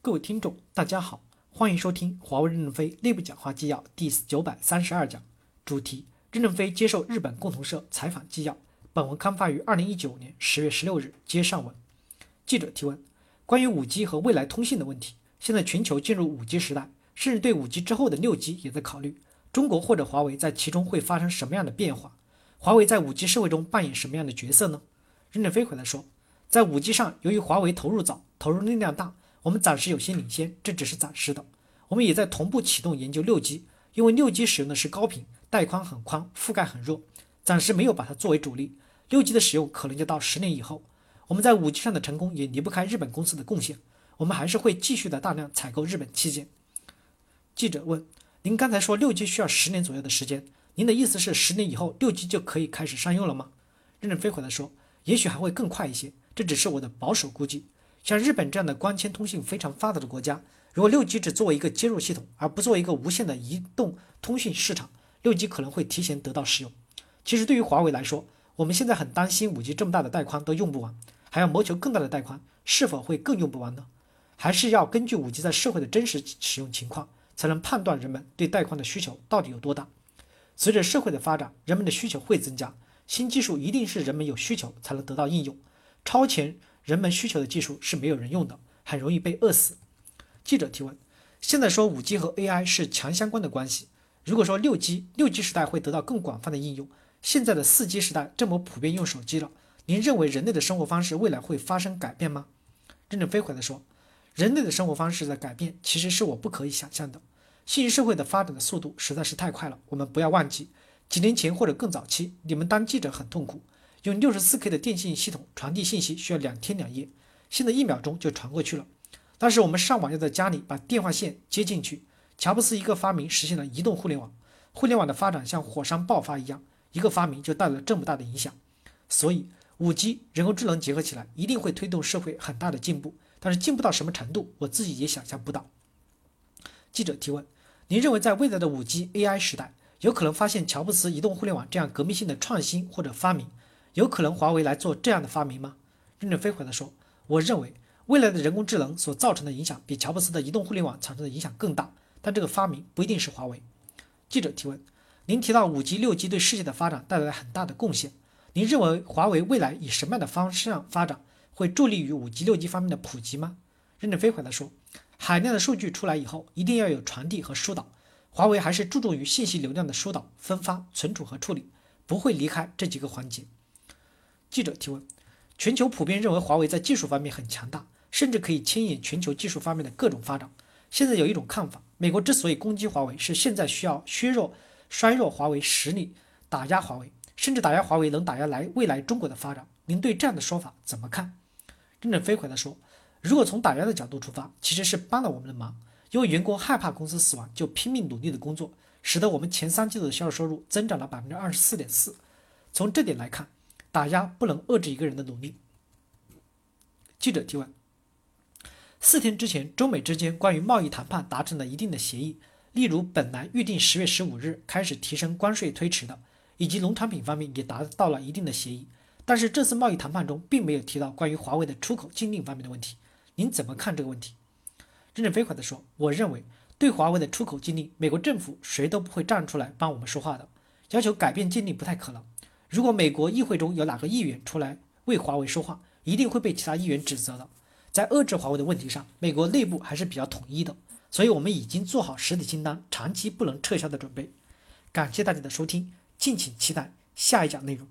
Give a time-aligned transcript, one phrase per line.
[0.00, 5.20] 各位听众，大家好，欢迎收听华为任正非内部讲话纪要第九百三十二讲，
[5.64, 8.56] 主题：任正非接受日本共同社采访纪要。
[8.92, 11.12] 本文刊发于二零一九年十月十六日。
[11.26, 11.74] 接上文，
[12.46, 13.02] 记者提问：
[13.44, 19.20] 关于五 G 和未来通信的问题，现在全球进入五 G 时代，甚至对五 G 之后的六 G 也在考虑。
[19.52, 22.16] 中国或者华为在其中会发生什么样的变化？
[22.58, 24.80] 华为在五 G 社会中扮演什么样的角色呢？
[25.32, 26.04] 任正非回答说，
[26.48, 29.12] 在五 G 上，由于华为投入早，投入力量大。
[29.48, 31.42] 我们暂时有些领先，这只是暂时的。
[31.88, 37.00] 我们也在同步启动研究六 G，因为六 G 使用的是高频，带宽很宽，覆盖很弱，
[37.42, 38.76] 暂时没有把它作为主力。
[39.08, 40.82] 六 G 的使用可能就到十年以后。
[41.28, 43.78] 我们在五 G 上的成功也离不开日本公司的贡献，
[44.18, 46.48] 我们还是会继续的大量采购日本器件。
[47.54, 48.04] 记者问：
[48.42, 50.44] 您刚才说六 G 需要十年左右的时间，
[50.74, 53.48] 您的意思是十年以后六 G 就可以开始商用了吗？
[54.00, 54.70] 任正非回答说：
[55.04, 57.64] 也许还会更快一些，这只是我的保守估计。
[58.08, 60.40] 像日本这样的光纤通信非常发达的国家，
[60.72, 64.88] 如果六 G 只作为一个接入系统，而不作为一个无线的移动通讯市场，
[65.20, 66.72] 六 G 可能会提前得到使用。
[67.22, 73.84] 其实对于华为来说，我们现在很担心五 G 这么大的带宽都用不完，还要谋求更大的带宽，是否会更用不完呢？
[74.36, 79.86] 还是要根据五 G 在社会的真实使用情况，才能判断人们对带宽的需求到底有多大。
[80.56, 82.74] 随着社会的发展，人们的需求会增加，
[83.06, 85.54] 新技术一定是人们有需求才能得到应用，
[86.06, 86.56] 超前。
[86.88, 89.76] 人们需求的技术是没有人用的，很容易被饿死。
[90.42, 90.96] 记者提问：
[91.38, 93.88] 现在说五 G 和 AI 是强相关的关系，
[94.24, 96.88] 如果说六 G 六 G 时代会得到更广泛的应用，
[97.20, 99.50] 现在的四 G 时代这么普遍用手机了，
[99.84, 102.46] 您认为人类的生活方式未来会发生改变吗？
[103.10, 103.82] 任正非回答说：
[104.34, 107.20] 人类的生活方式的改变，其实是我不可以想象的。
[107.66, 110.70] 信息社会的发展的速度实在是太快了，我们不要忘记，
[111.10, 113.60] 几年前或者更早期，你们当记者很痛苦。
[114.08, 117.08] 用六十四 K 的电信系统传递信息需要两天两夜，
[117.50, 118.86] 现在一秒钟就传过去了。
[119.36, 122.04] 但是我们上网要在家里把电话线接进去。
[122.36, 124.32] 乔布斯一个发明实现了移动互联网，
[124.72, 128.54] 互联网的发展像火山爆发一样，一个发明就带来这么大的影响。
[129.08, 133.14] 所以五 G 人工智能结合起来，一定会推动社会很大的进步。
[133.40, 135.68] 但是进步到什么程度，我自己也想象不到。
[136.90, 137.44] 记者提问：
[137.88, 143.46] 您认为在未来的五 G AI 时代，有可能发现乔布斯移动互联网这样革命性的创新或者发明？
[143.94, 145.76] 有可能华为来做这样的发明吗？
[146.20, 146.92] 任正非回答说
[147.28, 147.74] ：“我认为
[148.06, 153.62] 未来的人工智能所造成的影响比乔布斯的移动互联网产生的影响更大，但这个发明不一定是华为。”
[154.28, 154.82] 记者提问
[155.26, 158.12] ：“您提到五 G、六 G 对世界的发展带来了很大的贡献，
[158.52, 161.20] 您认为华为未来以什么样的方向发展
[161.54, 163.56] 会助力于五 G、六 G 方面的普及吗？”
[164.00, 164.70] 任正非回答说
[165.18, 167.90] ：“海量的数据出来以后，一定要有传递和疏导，
[168.30, 171.68] 华为还是注重于信息流量的疏导、分发、存储和处理，
[172.06, 173.44] 不会离开这几个环节。”
[174.50, 175.06] 记者提问：
[175.56, 180.50] 全球普遍认为华为在技术方面很强大，甚至可以牵引全球技术方面的各种发展。
[180.90, 184.54] 现在有一种看法，美国之所以攻击华为，是现在需要削弱、
[184.88, 186.14] 衰弱华为实力，
[186.48, 189.66] 打压华为，甚至打压华为能打压来未来中国的发展。
[189.84, 191.34] 您对这样的说法怎么看？
[192.00, 192.76] 任正非回答说：
[193.20, 195.76] 如果从打压的角度出发，其实是帮了我们的忙，
[196.10, 198.72] 因为员工害怕公司死亡，就拼命努力的工作，
[199.02, 202.16] 使得我们前三季度的销售收入增长了百分之二十四点四。
[202.72, 203.46] 从这点来看。
[203.90, 205.56] 打压不能遏制一个人的努力。
[207.18, 207.72] 记者提问：
[209.00, 212.38] 四天之前，中美之间关于贸易谈判达成了一定的协议，
[212.72, 216.20] 例如本来预定十月十五日开始提升关税推迟的，
[216.56, 218.86] 以及农产品方面也达到了一定的协议。
[219.24, 222.96] 但是这次贸易谈判中并没有提到关于华为的出口禁令方面的问题。
[223.34, 224.34] 您怎么看这个问题？
[225.14, 226.44] 任正非回答说：“我认为
[226.78, 230.48] 对华为的出口禁令，美国政府谁都不会站出来帮我们说话的，
[230.90, 232.24] 要求改变禁令不太可能。”
[232.68, 237.48] 如果美国议会中有哪个议员出来为华为说话，一定会被其他议员指责的。
[237.90, 240.76] 在遏制华为的问题上，美国内部还是比较统一的，
[241.10, 244.30] 所以我们已经做好实体清单、长期不能撤销的准备。
[244.92, 247.88] 感谢大家的收听，敬请期待下一讲内容。